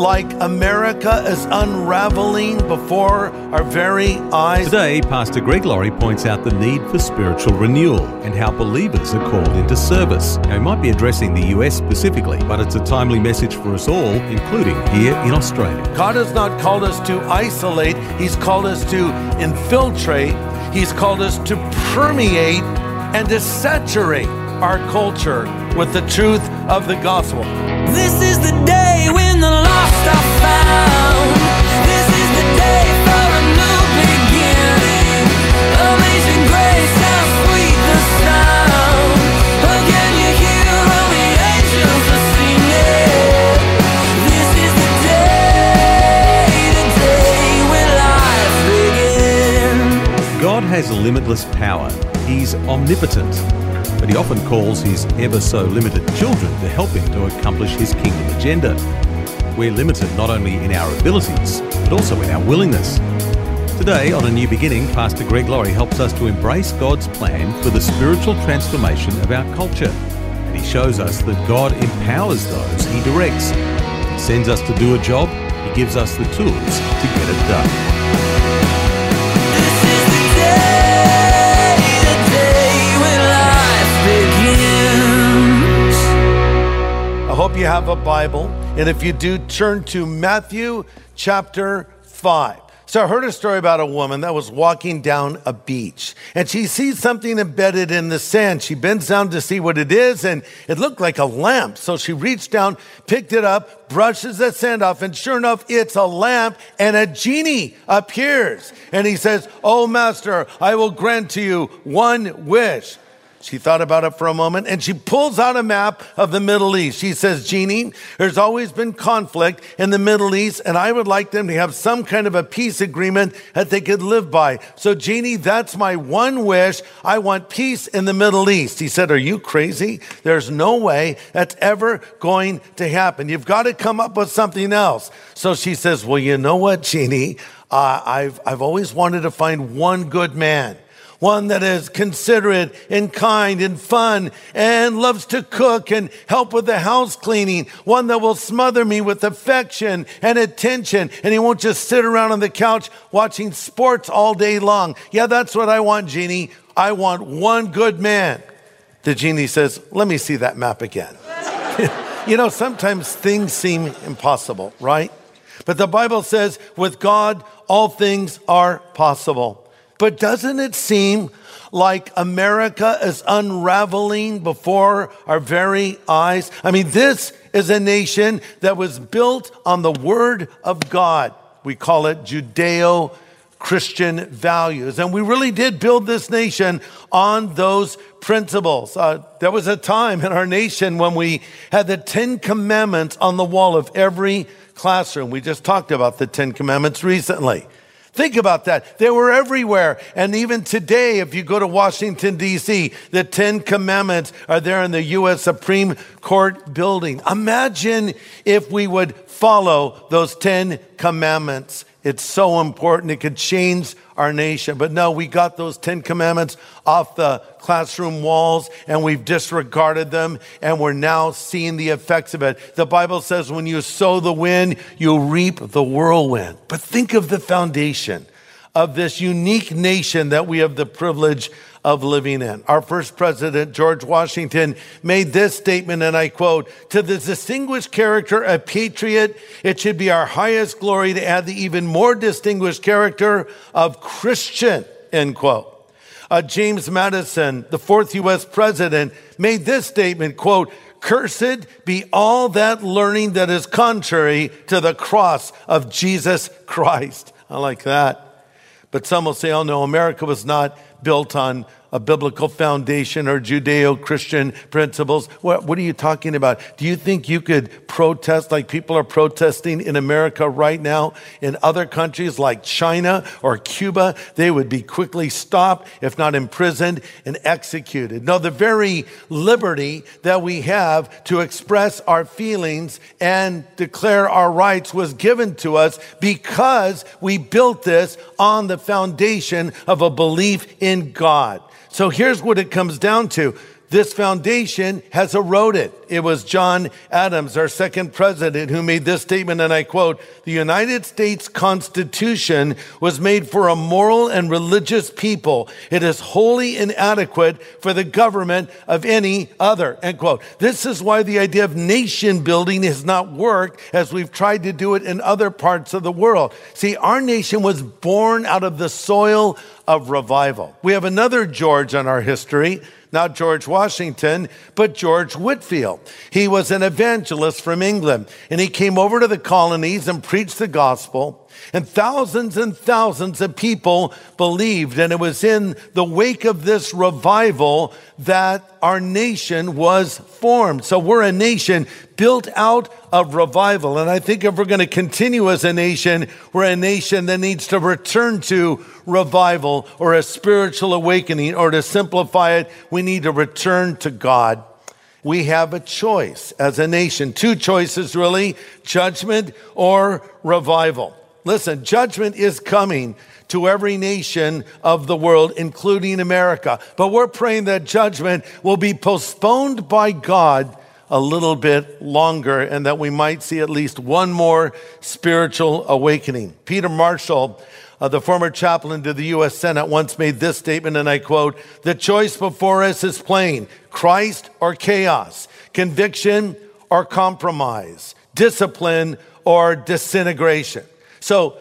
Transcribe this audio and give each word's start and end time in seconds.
like 0.00 0.32
America 0.40 1.22
is 1.26 1.44
unraveling 1.50 2.56
before 2.66 3.26
our 3.52 3.62
very 3.62 4.16
eyes? 4.32 4.64
Today, 4.64 5.02
Pastor 5.02 5.42
Greg 5.42 5.66
Laurie 5.66 5.90
points 5.90 6.24
out 6.24 6.42
the 6.42 6.54
need 6.54 6.80
for 6.90 6.98
spiritual 6.98 7.52
renewal 7.52 8.06
and 8.22 8.34
how 8.34 8.50
believers 8.50 9.12
are 9.12 9.30
called 9.30 9.54
into 9.56 9.76
service. 9.76 10.38
Now, 10.38 10.54
he 10.54 10.58
might 10.58 10.80
be 10.80 10.88
addressing 10.88 11.34
the 11.34 11.48
US 11.48 11.76
specifically, 11.76 12.38
but 12.38 12.60
it's 12.60 12.76
a 12.76 12.84
timely 12.84 13.18
message 13.18 13.54
for 13.54 13.74
us 13.74 13.88
all, 13.88 14.14
including 14.32 14.74
here 14.88 15.14
in 15.18 15.32
Australia. 15.32 15.84
God 15.94 16.14
has 16.14 16.32
not 16.32 16.58
called 16.62 16.82
us 16.82 16.98
to 17.06 17.20
isolate, 17.28 17.96
He's 18.18 18.36
called 18.36 18.64
us 18.64 18.90
to 18.90 19.10
infiltrate, 19.38 20.34
He's 20.72 20.94
called 20.94 21.20
us 21.20 21.36
to 21.46 21.56
permeate 21.92 22.62
and 23.12 23.28
to 23.28 23.38
saturate 23.38 24.28
our 24.62 24.78
culture 24.90 25.44
with 25.76 25.92
the 25.92 26.02
truth 26.02 26.42
of 26.70 26.86
the 26.86 26.96
gospel. 26.96 27.42
This 27.92 28.22
is 28.22 28.38
the 28.38 28.49
has 50.70 50.90
limitless 50.92 51.44
power. 51.56 51.90
He's 52.26 52.54
omnipotent, 52.54 53.30
but 54.00 54.08
he 54.08 54.16
often 54.16 54.40
calls 54.46 54.80
his 54.80 55.04
ever 55.18 55.40
so 55.40 55.64
limited 55.64 56.06
children 56.16 56.50
to 56.60 56.68
help 56.68 56.88
him 56.90 57.04
to 57.12 57.26
accomplish 57.26 57.72
his 57.72 57.92
kingdom 57.94 58.26
agenda. 58.36 58.74
We're 59.60 59.70
limited 59.70 60.10
not 60.16 60.30
only 60.30 60.54
in 60.54 60.72
our 60.72 60.90
abilities, 61.00 61.60
but 61.60 61.92
also 61.92 62.18
in 62.22 62.30
our 62.30 62.42
willingness. 62.42 62.96
Today, 63.76 64.10
on 64.10 64.24
A 64.24 64.30
New 64.30 64.48
Beginning, 64.48 64.86
Pastor 64.94 65.22
Greg 65.22 65.50
Laurie 65.50 65.70
helps 65.70 66.00
us 66.00 66.14
to 66.14 66.28
embrace 66.28 66.72
God's 66.72 67.06
plan 67.08 67.52
for 67.62 67.68
the 67.68 67.78
spiritual 67.78 68.32
transformation 68.44 69.12
of 69.20 69.30
our 69.30 69.44
culture. 69.54 69.90
And 69.90 70.56
he 70.56 70.64
shows 70.64 70.98
us 70.98 71.20
that 71.24 71.46
God 71.46 71.74
empowers 71.74 72.46
those 72.46 72.84
he 72.86 73.02
directs. 73.02 73.50
He 73.50 74.18
sends 74.18 74.48
us 74.48 74.62
to 74.62 74.74
do 74.76 74.94
a 74.94 74.98
job, 75.02 75.28
he 75.28 75.74
gives 75.74 75.94
us 75.94 76.16
the 76.16 76.24
tools 76.32 76.48
to 76.48 77.06
get 77.12 77.28
it 77.28 77.40
done. 77.44 77.68
This 79.60 79.84
is 79.84 80.04
the 80.08 80.24
day, 80.40 81.76
the 82.00 82.16
day 82.32 82.96
when 82.96 83.20
life 83.28 83.92
begins. 84.08 85.96
I 87.30 87.34
hope 87.34 87.54
you 87.58 87.66
have 87.66 87.88
a 87.88 87.96
Bible. 87.96 88.59
And 88.76 88.88
if 88.88 89.02
you 89.02 89.12
do, 89.12 89.36
turn 89.36 89.84
to 89.84 90.06
Matthew 90.06 90.84
chapter 91.14 91.88
5. 92.02 92.60
So 92.86 93.04
I 93.04 93.06
heard 93.06 93.24
a 93.24 93.32
story 93.32 93.58
about 93.58 93.78
a 93.78 93.86
woman 93.86 94.22
that 94.22 94.32
was 94.32 94.50
walking 94.50 95.02
down 95.02 95.40
a 95.44 95.52
beach 95.52 96.14
and 96.34 96.48
she 96.48 96.66
sees 96.66 96.98
something 96.98 97.38
embedded 97.38 97.90
in 97.90 98.08
the 98.08 98.18
sand. 98.18 98.62
She 98.62 98.74
bends 98.74 99.06
down 99.06 99.30
to 99.30 99.40
see 99.40 99.60
what 99.60 99.76
it 99.76 99.92
is 99.92 100.24
and 100.24 100.42
it 100.66 100.78
looked 100.78 101.00
like 101.00 101.18
a 101.18 101.24
lamp. 101.24 101.78
So 101.78 101.96
she 101.96 102.12
reached 102.12 102.50
down, 102.52 102.78
picked 103.06 103.32
it 103.32 103.44
up, 103.44 103.88
brushes 103.88 104.38
the 104.38 104.50
sand 104.50 104.82
off 104.82 105.02
and 105.02 105.14
sure 105.14 105.36
enough, 105.36 105.64
it's 105.68 105.94
a 105.94 106.06
lamp 106.06 106.56
and 106.78 106.96
a 106.96 107.06
genie 107.06 107.76
appears. 107.86 108.72
And 108.92 109.06
he 109.06 109.16
says, 109.16 109.48
Oh 109.62 109.86
master, 109.86 110.46
I 110.60 110.74
will 110.76 110.90
grant 110.90 111.30
to 111.30 111.42
you 111.42 111.66
one 111.84 112.46
wish. 112.46 112.96
She 113.42 113.56
thought 113.56 113.80
about 113.80 114.04
it 114.04 114.18
for 114.18 114.26
a 114.26 114.34
moment 114.34 114.66
and 114.66 114.82
she 114.82 114.92
pulls 114.92 115.38
out 115.38 115.56
a 115.56 115.62
map 115.62 116.02
of 116.18 116.30
the 116.30 116.40
Middle 116.40 116.76
East. 116.76 116.98
She 116.98 117.14
says, 117.14 117.48
Jeannie, 117.48 117.94
there's 118.18 118.36
always 118.36 118.70
been 118.70 118.92
conflict 118.92 119.62
in 119.78 119.88
the 119.88 119.98
Middle 119.98 120.34
East 120.34 120.60
and 120.66 120.76
I 120.76 120.92
would 120.92 121.08
like 121.08 121.30
them 121.30 121.48
to 121.48 121.54
have 121.54 121.74
some 121.74 122.04
kind 122.04 122.26
of 122.26 122.34
a 122.34 122.42
peace 122.42 122.82
agreement 122.82 123.34
that 123.54 123.70
they 123.70 123.80
could 123.80 124.02
live 124.02 124.30
by. 124.30 124.58
So 124.76 124.94
Jeannie, 124.94 125.36
that's 125.36 125.74
my 125.74 125.96
one 125.96 126.44
wish. 126.44 126.82
I 127.02 127.18
want 127.18 127.48
peace 127.48 127.86
in 127.86 128.04
the 128.04 128.12
Middle 128.12 128.50
East. 128.50 128.78
He 128.78 128.88
said, 128.88 129.10
are 129.10 129.16
you 129.16 129.38
crazy? 129.38 130.00
There's 130.22 130.50
no 130.50 130.76
way 130.76 131.16
that's 131.32 131.56
ever 131.60 132.02
going 132.18 132.60
to 132.76 132.86
happen. 132.90 133.30
You've 133.30 133.46
got 133.46 133.62
to 133.62 133.72
come 133.72 134.00
up 134.00 134.18
with 134.18 134.30
something 134.30 134.70
else. 134.70 135.10
So 135.32 135.54
she 135.54 135.74
says, 135.76 136.04
well, 136.04 136.18
you 136.18 136.36
know 136.36 136.56
what, 136.56 136.82
Jeannie? 136.82 137.38
Uh, 137.70 138.02
I've, 138.04 138.38
I've 138.44 138.60
always 138.60 138.92
wanted 138.92 139.22
to 139.22 139.30
find 139.30 139.76
one 139.76 140.10
good 140.10 140.34
man 140.34 140.76
one 141.20 141.48
that 141.48 141.62
is 141.62 141.88
considerate 141.88 142.74
and 142.90 143.12
kind 143.12 143.62
and 143.62 143.80
fun 143.80 144.32
and 144.54 144.98
loves 144.98 145.26
to 145.26 145.42
cook 145.42 145.92
and 145.92 146.10
help 146.26 146.52
with 146.52 146.66
the 146.66 146.80
house 146.80 147.14
cleaning, 147.14 147.66
one 147.84 148.08
that 148.08 148.20
will 148.20 148.34
smother 148.34 148.84
me 148.84 149.00
with 149.00 149.22
affection 149.22 150.06
and 150.20 150.38
attention, 150.38 151.10
and 151.22 151.32
he 151.32 151.38
won't 151.38 151.60
just 151.60 151.84
sit 151.84 152.04
around 152.04 152.32
on 152.32 152.40
the 152.40 152.50
couch 152.50 152.90
watching 153.12 153.52
sports 153.52 154.10
all 154.10 154.34
day 154.34 154.58
long. 154.58 154.96
Yeah, 155.12 155.26
that's 155.26 155.54
what 155.54 155.68
I 155.68 155.80
want, 155.80 156.08
Jeannie. 156.08 156.50
I 156.76 156.92
want 156.92 157.22
one 157.22 157.70
good 157.70 158.00
man. 158.00 158.42
The 159.02 159.14
genie 159.14 159.46
says, 159.46 159.80
Let 159.90 160.08
me 160.08 160.18
see 160.18 160.36
that 160.36 160.56
map 160.56 160.82
again. 160.82 161.16
you 162.26 162.36
know, 162.36 162.48
sometimes 162.48 163.14
things 163.14 163.52
seem 163.52 163.86
impossible, 164.06 164.72
right? 164.80 165.12
But 165.64 165.78
the 165.78 165.86
Bible 165.86 166.22
says, 166.22 166.58
with 166.76 166.98
God, 166.98 167.44
all 167.68 167.88
things 167.88 168.40
are 168.48 168.78
possible. 168.94 169.69
But 170.00 170.18
doesn't 170.18 170.58
it 170.60 170.74
seem 170.74 171.28
like 171.72 172.10
America 172.16 172.98
is 173.02 173.22
unraveling 173.28 174.38
before 174.38 175.12
our 175.26 175.38
very 175.38 175.98
eyes? 176.08 176.50
I 176.64 176.70
mean, 176.70 176.88
this 176.88 177.34
is 177.52 177.68
a 177.68 177.78
nation 177.78 178.40
that 178.60 178.78
was 178.78 178.98
built 178.98 179.54
on 179.66 179.82
the 179.82 179.92
Word 179.92 180.48
of 180.64 180.88
God. 180.88 181.34
We 181.64 181.74
call 181.74 182.06
it 182.06 182.22
Judeo 182.22 183.14
Christian 183.58 184.24
values. 184.30 184.98
And 184.98 185.12
we 185.12 185.20
really 185.20 185.50
did 185.50 185.78
build 185.78 186.06
this 186.06 186.30
nation 186.30 186.80
on 187.12 187.54
those 187.54 187.98
principles. 188.22 188.96
Uh, 188.96 189.22
there 189.38 189.50
was 189.50 189.66
a 189.66 189.76
time 189.76 190.22
in 190.22 190.32
our 190.32 190.46
nation 190.46 190.96
when 190.96 191.14
we 191.14 191.42
had 191.70 191.88
the 191.88 191.98
Ten 191.98 192.38
Commandments 192.38 193.18
on 193.20 193.36
the 193.36 193.44
wall 193.44 193.76
of 193.76 193.90
every 193.94 194.46
classroom. 194.74 195.28
We 195.28 195.42
just 195.42 195.62
talked 195.62 195.92
about 195.92 196.16
the 196.16 196.26
Ten 196.26 196.52
Commandments 196.52 197.04
recently. 197.04 197.66
Think 198.12 198.36
about 198.36 198.64
that. 198.64 198.98
They 198.98 199.10
were 199.10 199.30
everywhere. 199.30 200.00
And 200.16 200.34
even 200.34 200.64
today, 200.64 201.20
if 201.20 201.34
you 201.34 201.42
go 201.42 201.58
to 201.58 201.66
Washington, 201.66 202.36
D.C., 202.36 202.92
the 203.12 203.24
Ten 203.24 203.60
Commandments 203.60 204.32
are 204.48 204.60
there 204.60 204.82
in 204.82 204.90
the 204.90 205.02
U.S. 205.02 205.42
Supreme 205.42 205.94
Court 206.20 206.74
building. 206.74 207.20
Imagine 207.30 208.14
if 208.44 208.70
we 208.70 208.86
would 208.86 209.14
follow 209.14 210.06
those 210.10 210.34
Ten 210.34 210.80
Commandments. 210.96 211.84
It's 212.02 212.22
so 212.22 212.60
important. 212.60 213.10
It 213.10 213.20
could 213.20 213.36
change 213.36 213.94
our 214.16 214.32
nation. 214.32 214.78
But 214.78 214.90
no, 214.90 215.10
we 215.10 215.26
got 215.26 215.56
those 215.56 215.76
Ten 215.76 216.00
Commandments 216.00 216.56
off 216.86 217.14
the 217.14 217.42
classroom 217.58 218.22
walls 218.22 218.70
and 218.86 219.02
we've 219.02 219.24
disregarded 219.24 220.10
them 220.10 220.38
and 220.62 220.80
we're 220.80 220.94
now 220.94 221.30
seeing 221.32 221.76
the 221.76 221.90
effects 221.90 222.32
of 222.32 222.42
it. 222.42 222.74
The 222.74 222.86
Bible 222.86 223.20
says 223.20 223.52
when 223.52 223.66
you 223.66 223.82
sow 223.82 224.20
the 224.20 224.32
wind, 224.32 224.76
you 224.96 225.18
reap 225.18 225.60
the 225.60 225.82
whirlwind. 225.82 226.56
But 226.68 226.80
think 226.80 227.12
of 227.12 227.28
the 227.28 227.38
foundation 227.38 228.24
of 228.74 228.94
this 228.94 229.20
unique 229.20 229.74
nation 229.74 230.30
that 230.30 230.46
we 230.46 230.58
have 230.58 230.76
the 230.76 230.86
privilege 230.86 231.50
of 231.84 232.04
living 232.04 232.42
in. 232.42 232.62
Our 232.68 232.82
first 232.82 233.16
president, 233.16 233.72
George 233.72 234.04
Washington, 234.04 234.76
made 235.02 235.32
this 235.32 235.56
statement, 235.56 236.02
and 236.02 236.16
I 236.16 236.28
quote, 236.28 236.68
to 236.90 237.02
the 237.02 237.18
distinguished 237.18 237.90
character 237.90 238.42
of 238.42 238.66
patriot, 238.66 239.36
it 239.62 239.80
should 239.80 239.96
be 239.96 240.10
our 240.10 240.26
highest 240.26 240.80
glory 240.80 241.14
to 241.14 241.26
add 241.26 241.46
the 241.46 241.54
even 241.54 241.86
more 241.86 242.14
distinguished 242.14 242.82
character 242.82 243.48
of 243.72 244.00
Christian, 244.00 244.84
end 245.12 245.36
quote. 245.36 245.66
Uh, 246.30 246.42
James 246.42 246.88
Madison, 246.90 247.64
the 247.70 247.78
fourth 247.78 248.14
U.S. 248.14 248.44
president, 248.44 249.12
made 249.36 249.64
this 249.64 249.86
statement, 249.86 250.36
quote, 250.36 250.72
Cursed 251.00 251.66
be 251.86 252.04
all 252.12 252.50
that 252.50 252.84
learning 252.84 253.32
that 253.32 253.48
is 253.48 253.66
contrary 253.66 254.50
to 254.66 254.80
the 254.80 254.94
cross 254.94 255.50
of 255.66 255.90
Jesus 255.90 256.50
Christ. 256.66 257.32
I 257.48 257.58
like 257.58 257.84
that. 257.84 258.30
But 258.90 259.06
some 259.06 259.24
will 259.24 259.34
say, 259.34 259.52
oh 259.52 259.62
no, 259.62 259.82
America 259.82 260.24
was 260.26 260.44
not 260.44 260.76
built 261.02 261.36
on 261.36 261.66
a 261.92 261.98
biblical 261.98 262.48
foundation 262.48 263.26
or 263.26 263.40
Judeo 263.40 264.00
Christian 264.00 264.52
principles. 264.70 265.26
What, 265.42 265.64
what, 265.64 265.78
are 265.78 265.82
you 265.82 265.92
talking 265.92 266.34
about? 266.34 266.60
Do 266.76 266.86
you 266.86 266.96
think 266.96 267.28
you 267.28 267.40
could 267.40 267.88
protest 267.90 268.52
like 268.52 268.68
people 268.68 268.96
are 268.96 269.04
protesting 269.04 269.80
in 269.80 269.96
America 269.96 270.48
right 270.48 270.80
now? 270.80 271.12
In 271.40 271.56
other 271.60 271.86
countries 271.86 272.38
like 272.38 272.62
China 272.62 273.26
or 273.42 273.58
Cuba, 273.58 274.14
they 274.36 274.48
would 274.48 274.68
be 274.68 274.80
quickly 274.80 275.28
stopped, 275.28 275.88
if 276.00 276.16
not 276.16 276.36
imprisoned 276.36 277.00
and 277.26 277.36
executed. 277.42 278.24
No, 278.24 278.38
the 278.38 278.52
very 278.52 279.06
liberty 279.28 280.04
that 280.22 280.40
we 280.40 280.60
have 280.62 281.24
to 281.24 281.40
express 281.40 282.00
our 282.02 282.24
feelings 282.24 283.00
and 283.20 283.64
declare 283.74 284.30
our 284.30 284.52
rights 284.52 284.94
was 284.94 285.12
given 285.12 285.56
to 285.56 285.76
us 285.76 285.98
because 286.20 287.04
we 287.20 287.38
built 287.38 287.82
this 287.82 288.16
on 288.38 288.68
the 288.68 288.78
foundation 288.78 289.72
of 289.88 290.00
a 290.00 290.10
belief 290.10 290.80
in 290.80 291.10
God. 291.10 291.60
So 291.88 292.08
here's 292.08 292.40
what 292.40 292.56
it 292.56 292.70
comes 292.70 293.00
down 293.00 293.30
to. 293.30 293.58
This 293.90 294.12
foundation 294.12 295.02
has 295.10 295.34
eroded. 295.34 295.92
It 296.08 296.20
was 296.20 296.44
John 296.44 296.90
Adams, 297.10 297.56
our 297.56 297.66
second 297.66 298.12
president, 298.12 298.70
who 298.70 298.84
made 298.84 299.04
this 299.04 299.22
statement, 299.22 299.60
and 299.60 299.72
I 299.72 299.82
quote, 299.82 300.20
the 300.44 300.52
United 300.52 301.04
States 301.04 301.48
Constitution 301.48 302.76
was 303.00 303.18
made 303.18 303.48
for 303.48 303.66
a 303.66 303.74
moral 303.74 304.28
and 304.28 304.48
religious 304.48 305.10
people. 305.10 305.68
It 305.90 306.04
is 306.04 306.20
wholly 306.20 306.76
inadequate 306.76 307.60
for 307.82 307.92
the 307.92 308.04
government 308.04 308.70
of 308.86 309.04
any 309.04 309.48
other, 309.58 309.98
end 310.04 310.18
quote. 310.18 310.42
This 310.60 310.86
is 310.86 311.02
why 311.02 311.24
the 311.24 311.40
idea 311.40 311.64
of 311.64 311.74
nation 311.74 312.44
building 312.44 312.84
has 312.84 313.04
not 313.04 313.32
worked 313.32 313.80
as 313.92 314.12
we've 314.12 314.30
tried 314.30 314.62
to 314.62 314.72
do 314.72 314.94
it 314.94 315.02
in 315.02 315.20
other 315.20 315.50
parts 315.50 315.94
of 315.94 316.04
the 316.04 316.12
world. 316.12 316.54
See, 316.74 316.94
our 316.94 317.20
nation 317.20 317.62
was 317.62 317.82
born 317.82 318.46
out 318.46 318.62
of 318.62 318.78
the 318.78 318.88
soil 318.88 319.58
of 319.88 320.10
revival. 320.10 320.76
We 320.82 320.92
have 320.92 321.04
another 321.04 321.44
George 321.46 321.96
on 321.96 322.06
our 322.06 322.20
history, 322.20 322.82
not 323.12 323.34
George 323.34 323.66
Washington, 323.66 324.48
but 324.74 324.94
George 324.94 325.34
Whitefield. 325.34 326.00
He 326.30 326.48
was 326.48 326.70
an 326.70 326.82
evangelist 326.82 327.60
from 327.62 327.82
England, 327.82 328.28
and 328.50 328.60
he 328.60 328.68
came 328.68 328.98
over 328.98 329.20
to 329.20 329.26
the 329.26 329.38
colonies 329.38 330.08
and 330.08 330.22
preached 330.22 330.58
the 330.58 330.68
gospel. 330.68 331.48
And 331.72 331.88
thousands 331.88 332.56
and 332.56 332.76
thousands 332.76 333.40
of 333.40 333.56
people 333.56 334.14
believed. 334.36 334.98
And 334.98 335.12
it 335.12 335.20
was 335.20 335.44
in 335.44 335.76
the 335.94 336.04
wake 336.04 336.44
of 336.44 336.64
this 336.64 336.92
revival 336.92 337.94
that 338.20 338.64
our 338.82 339.00
nation 339.00 339.76
was 339.76 340.18
formed. 340.18 340.84
So 340.84 340.98
we're 340.98 341.22
a 341.22 341.32
nation 341.32 341.86
built 342.16 342.48
out 342.54 342.92
of 343.12 343.34
revival. 343.34 343.98
And 343.98 344.10
I 344.10 344.18
think 344.18 344.44
if 344.44 344.56
we're 344.56 344.64
going 344.64 344.80
to 344.80 344.86
continue 344.86 345.50
as 345.50 345.64
a 345.64 345.72
nation, 345.72 346.28
we're 346.52 346.64
a 346.64 346.76
nation 346.76 347.26
that 347.26 347.38
needs 347.38 347.68
to 347.68 347.78
return 347.78 348.40
to 348.42 348.84
revival 349.06 349.86
or 349.98 350.14
a 350.14 350.22
spiritual 350.22 350.94
awakening, 350.94 351.54
or 351.54 351.70
to 351.70 351.82
simplify 351.82 352.52
it, 352.52 352.70
we 352.90 353.02
need 353.02 353.22
to 353.22 353.32
return 353.32 353.96
to 353.96 354.10
God. 354.10 354.64
We 355.22 355.44
have 355.44 355.74
a 355.74 355.80
choice 355.80 356.52
as 356.52 356.78
a 356.78 356.86
nation. 356.86 357.32
Two 357.32 357.54
choices, 357.54 358.16
really 358.16 358.56
judgment 358.84 359.52
or 359.74 360.22
revival. 360.42 361.14
Listen, 361.44 361.84
judgment 361.84 362.36
is 362.36 362.60
coming 362.60 363.14
to 363.48 363.68
every 363.68 363.96
nation 363.96 364.64
of 364.82 365.06
the 365.06 365.16
world, 365.16 365.52
including 365.56 366.20
America. 366.20 366.78
But 366.96 367.08
we're 367.08 367.28
praying 367.28 367.64
that 367.64 367.84
judgment 367.84 368.44
will 368.62 368.76
be 368.76 368.94
postponed 368.94 369.88
by 369.88 370.12
God 370.12 370.76
a 371.10 371.20
little 371.20 371.56
bit 371.56 372.00
longer 372.00 372.60
and 372.60 372.86
that 372.86 372.98
we 372.98 373.10
might 373.10 373.42
see 373.42 373.58
at 373.58 373.68
least 373.68 373.98
one 373.98 374.30
more 374.32 374.72
spiritual 375.00 375.86
awakening. 375.88 376.54
Peter 376.64 376.88
Marshall, 376.88 377.60
uh, 378.00 378.06
the 378.06 378.20
former 378.20 378.48
chaplain 378.48 379.02
to 379.02 379.12
the 379.12 379.24
U.S. 379.26 379.56
Senate, 379.56 379.88
once 379.88 380.18
made 380.18 380.38
this 380.38 380.56
statement, 380.56 380.96
and 380.96 381.08
I 381.08 381.18
quote 381.18 381.58
The 381.82 381.96
choice 381.96 382.36
before 382.36 382.84
us 382.84 383.02
is 383.02 383.20
plain 383.20 383.66
Christ 383.90 384.50
or 384.60 384.76
chaos, 384.76 385.48
conviction 385.74 386.56
or 386.88 387.04
compromise, 387.04 388.14
discipline 388.34 389.18
or 389.44 389.74
disintegration. 389.74 390.84
So, 391.20 391.58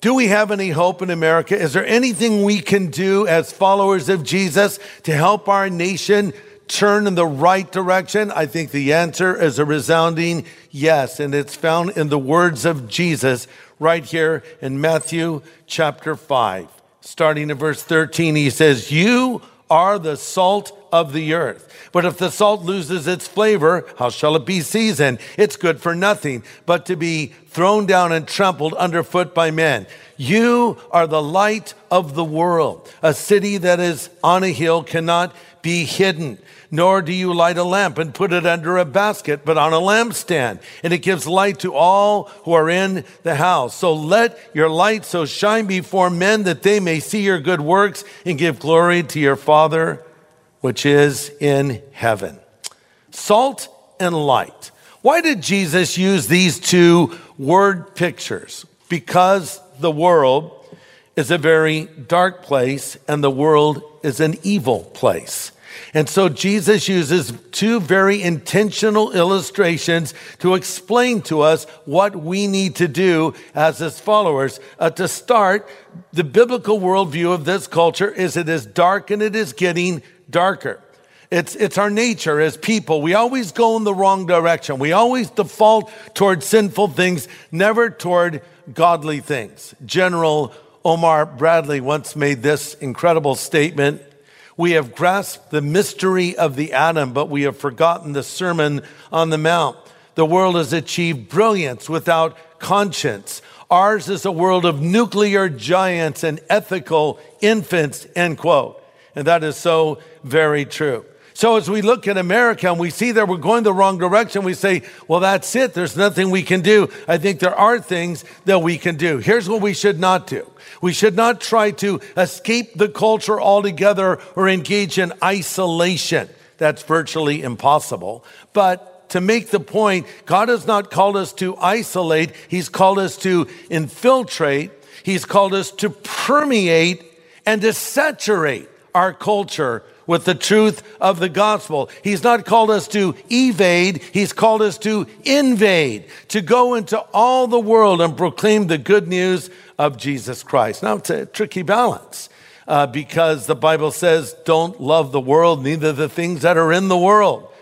do 0.00 0.14
we 0.14 0.26
have 0.26 0.50
any 0.50 0.68
hope 0.68 1.00
in 1.00 1.08
America? 1.08 1.58
Is 1.58 1.72
there 1.72 1.86
anything 1.86 2.42
we 2.42 2.60
can 2.60 2.90
do 2.90 3.26
as 3.26 3.52
followers 3.52 4.10
of 4.10 4.22
Jesus 4.22 4.78
to 5.04 5.12
help 5.12 5.48
our 5.48 5.70
nation 5.70 6.34
turn 6.68 7.06
in 7.06 7.14
the 7.14 7.26
right 7.26 7.70
direction? 7.72 8.30
I 8.30 8.44
think 8.44 8.70
the 8.70 8.92
answer 8.92 9.34
is 9.40 9.58
a 9.58 9.64
resounding 9.64 10.44
yes. 10.70 11.20
And 11.20 11.34
it's 11.34 11.56
found 11.56 11.90
in 11.96 12.10
the 12.10 12.18
words 12.18 12.66
of 12.66 12.86
Jesus 12.86 13.46
right 13.78 14.04
here 14.04 14.42
in 14.60 14.78
Matthew 14.78 15.40
chapter 15.66 16.16
5. 16.16 16.68
Starting 17.00 17.48
in 17.48 17.56
verse 17.56 17.82
13, 17.82 18.34
he 18.34 18.50
says, 18.50 18.92
You 18.92 19.40
are 19.70 19.98
the 19.98 20.18
salt 20.18 20.83
of 20.94 21.12
the 21.12 21.34
earth. 21.34 21.90
But 21.90 22.04
if 22.04 22.18
the 22.18 22.30
salt 22.30 22.62
loses 22.62 23.08
its 23.08 23.26
flavor, 23.26 23.84
how 23.98 24.10
shall 24.10 24.36
it 24.36 24.46
be 24.46 24.60
seasoned? 24.60 25.18
It's 25.36 25.56
good 25.56 25.80
for 25.80 25.92
nothing 25.96 26.44
but 26.66 26.86
to 26.86 26.94
be 26.94 27.32
thrown 27.48 27.84
down 27.84 28.12
and 28.12 28.28
trampled 28.28 28.74
underfoot 28.74 29.34
by 29.34 29.50
men. 29.50 29.88
You 30.16 30.78
are 30.92 31.08
the 31.08 31.20
light 31.20 31.74
of 31.90 32.14
the 32.14 32.24
world. 32.24 32.88
A 33.02 33.12
city 33.12 33.58
that 33.58 33.80
is 33.80 34.08
on 34.22 34.44
a 34.44 34.52
hill 34.52 34.84
cannot 34.84 35.34
be 35.62 35.84
hidden 35.84 36.38
nor 36.70 37.02
do 37.02 37.12
you 37.12 37.32
light 37.32 37.56
a 37.56 37.62
lamp 37.62 37.98
and 37.98 38.12
put 38.12 38.32
it 38.32 38.44
under 38.44 38.76
a 38.76 38.84
basket, 38.84 39.44
but 39.44 39.56
on 39.56 39.72
a 39.72 39.78
lampstand, 39.78 40.60
and 40.82 40.92
it 40.92 40.98
gives 40.98 41.24
light 41.24 41.60
to 41.60 41.72
all 41.72 42.24
who 42.42 42.52
are 42.52 42.68
in 42.68 43.04
the 43.22 43.36
house. 43.36 43.76
So 43.76 43.94
let 43.94 44.36
your 44.52 44.68
light 44.68 45.04
so 45.04 45.24
shine 45.24 45.66
before 45.66 46.10
men 46.10 46.42
that 46.42 46.62
they 46.62 46.80
may 46.80 46.98
see 46.98 47.22
your 47.22 47.38
good 47.38 47.60
works 47.60 48.04
and 48.26 48.36
give 48.36 48.58
glory 48.58 49.04
to 49.04 49.20
your 49.20 49.36
Father 49.36 50.02
which 50.64 50.86
is 50.86 51.30
in 51.40 51.82
heaven. 51.92 52.38
Salt 53.10 53.68
and 54.00 54.16
light. 54.16 54.70
Why 55.02 55.20
did 55.20 55.42
Jesus 55.42 55.98
use 55.98 56.26
these 56.26 56.58
two 56.58 57.18
word 57.36 57.94
pictures? 57.94 58.64
Because 58.88 59.60
the 59.78 59.90
world 59.90 60.66
is 61.16 61.30
a 61.30 61.36
very 61.36 61.84
dark 61.84 62.44
place 62.44 62.96
and 63.06 63.22
the 63.22 63.30
world 63.30 63.82
is 64.02 64.20
an 64.20 64.36
evil 64.42 64.84
place. 64.94 65.52
And 65.92 66.08
so 66.08 66.28
Jesus 66.28 66.88
uses 66.88 67.32
two 67.52 67.80
very 67.80 68.22
intentional 68.22 69.12
illustrations 69.12 70.14
to 70.40 70.54
explain 70.54 71.22
to 71.22 71.40
us 71.40 71.64
what 71.84 72.16
we 72.16 72.46
need 72.46 72.76
to 72.76 72.88
do 72.88 73.34
as 73.54 73.78
his 73.78 74.00
followers. 74.00 74.60
Uh, 74.78 74.90
to 74.90 75.08
start, 75.08 75.68
the 76.12 76.24
biblical 76.24 76.80
worldview 76.80 77.32
of 77.32 77.44
this 77.44 77.66
culture 77.66 78.10
is 78.10 78.36
it 78.36 78.48
is 78.48 78.66
dark 78.66 79.10
and 79.10 79.22
it 79.22 79.36
is 79.36 79.52
getting 79.52 80.02
darker. 80.28 80.80
It's, 81.30 81.56
it's 81.56 81.78
our 81.78 81.90
nature 81.90 82.40
as 82.40 82.56
people. 82.56 83.02
We 83.02 83.14
always 83.14 83.52
go 83.52 83.76
in 83.76 83.84
the 83.84 83.94
wrong 83.94 84.26
direction. 84.26 84.78
We 84.78 84.92
always 84.92 85.30
default 85.30 85.90
toward 86.14 86.42
sinful 86.42 86.88
things, 86.88 87.28
never 87.50 87.90
toward 87.90 88.42
godly 88.72 89.20
things. 89.20 89.74
General 89.84 90.52
Omar 90.84 91.26
Bradley 91.26 91.80
once 91.80 92.14
made 92.14 92.42
this 92.42 92.74
incredible 92.74 93.34
statement 93.34 94.02
we 94.56 94.72
have 94.72 94.94
grasped 94.94 95.50
the 95.50 95.62
mystery 95.62 96.36
of 96.36 96.56
the 96.56 96.72
atom, 96.72 97.12
but 97.12 97.28
we 97.28 97.42
have 97.42 97.56
forgotten 97.56 98.12
the 98.12 98.22
Sermon 98.22 98.82
on 99.12 99.30
the 99.30 99.38
Mount. 99.38 99.76
The 100.14 100.26
world 100.26 100.54
has 100.54 100.72
achieved 100.72 101.28
brilliance 101.28 101.88
without 101.88 102.36
conscience. 102.58 103.42
Ours 103.70 104.08
is 104.08 104.24
a 104.24 104.30
world 104.30 104.64
of 104.64 104.80
nuclear 104.80 105.48
giants 105.48 106.22
and 106.22 106.40
ethical 106.48 107.18
infants, 107.40 108.06
end 108.14 108.38
quote. 108.38 108.80
And 109.16 109.26
that 109.26 109.42
is 109.42 109.56
so 109.56 109.98
very 110.22 110.64
true. 110.64 111.04
So 111.36 111.56
as 111.56 111.68
we 111.68 111.82
look 111.82 112.06
at 112.06 112.16
America 112.16 112.70
and 112.70 112.78
we 112.78 112.90
see 112.90 113.10
that 113.10 113.26
we're 113.26 113.38
going 113.38 113.64
the 113.64 113.72
wrong 113.72 113.98
direction, 113.98 114.44
we 114.44 114.54
say, 114.54 114.82
well, 115.08 115.18
that's 115.18 115.56
it. 115.56 115.74
There's 115.74 115.96
nothing 115.96 116.30
we 116.30 116.44
can 116.44 116.60
do. 116.60 116.88
I 117.08 117.18
think 117.18 117.40
there 117.40 117.54
are 117.54 117.80
things 117.80 118.24
that 118.44 118.60
we 118.60 118.78
can 118.78 118.96
do. 118.96 119.18
Here's 119.18 119.48
what 119.48 119.60
we 119.60 119.74
should 119.74 119.98
not 119.98 120.28
do. 120.28 120.48
We 120.80 120.92
should 120.92 121.16
not 121.16 121.40
try 121.40 121.72
to 121.72 122.00
escape 122.16 122.74
the 122.74 122.88
culture 122.88 123.40
altogether 123.40 124.20
or 124.36 124.48
engage 124.48 124.96
in 124.96 125.12
isolation. 125.24 126.28
That's 126.58 126.84
virtually 126.84 127.42
impossible. 127.42 128.24
But 128.52 129.10
to 129.10 129.20
make 129.20 129.50
the 129.50 129.60
point, 129.60 130.06
God 130.26 130.48
has 130.48 130.68
not 130.68 130.92
called 130.92 131.16
us 131.16 131.32
to 131.34 131.56
isolate. 131.56 132.32
He's 132.46 132.68
called 132.68 133.00
us 133.00 133.16
to 133.18 133.48
infiltrate. 133.70 134.70
He's 135.02 135.24
called 135.24 135.52
us 135.52 135.72
to 135.72 135.90
permeate 135.90 137.04
and 137.44 137.60
to 137.62 137.72
saturate 137.72 138.68
our 138.94 139.12
culture 139.12 139.82
with 140.06 140.24
the 140.24 140.34
truth 140.34 140.82
of 141.00 141.20
the 141.20 141.28
gospel. 141.28 141.90
He's 142.02 142.22
not 142.22 142.44
called 142.44 142.70
us 142.70 142.88
to 142.88 143.14
evade, 143.30 144.02
he's 144.12 144.32
called 144.32 144.62
us 144.62 144.78
to 144.78 145.06
invade, 145.24 146.06
to 146.28 146.40
go 146.40 146.74
into 146.74 146.98
all 147.12 147.46
the 147.46 147.60
world 147.60 148.00
and 148.00 148.16
proclaim 148.16 148.66
the 148.66 148.78
good 148.78 149.08
news 149.08 149.50
of 149.78 149.96
Jesus 149.96 150.42
Christ. 150.42 150.82
Now, 150.82 150.96
it's 150.96 151.10
a 151.10 151.26
tricky 151.26 151.62
balance. 151.62 152.28
Uh, 152.66 152.86
because 152.86 153.46
the 153.46 153.54
Bible 153.54 153.90
says, 153.90 154.34
don't 154.46 154.80
love 154.80 155.12
the 155.12 155.20
world, 155.20 155.62
neither 155.62 155.92
the 155.92 156.08
things 156.08 156.40
that 156.40 156.56
are 156.56 156.72
in 156.72 156.88
the 156.88 156.96
world. 156.96 157.52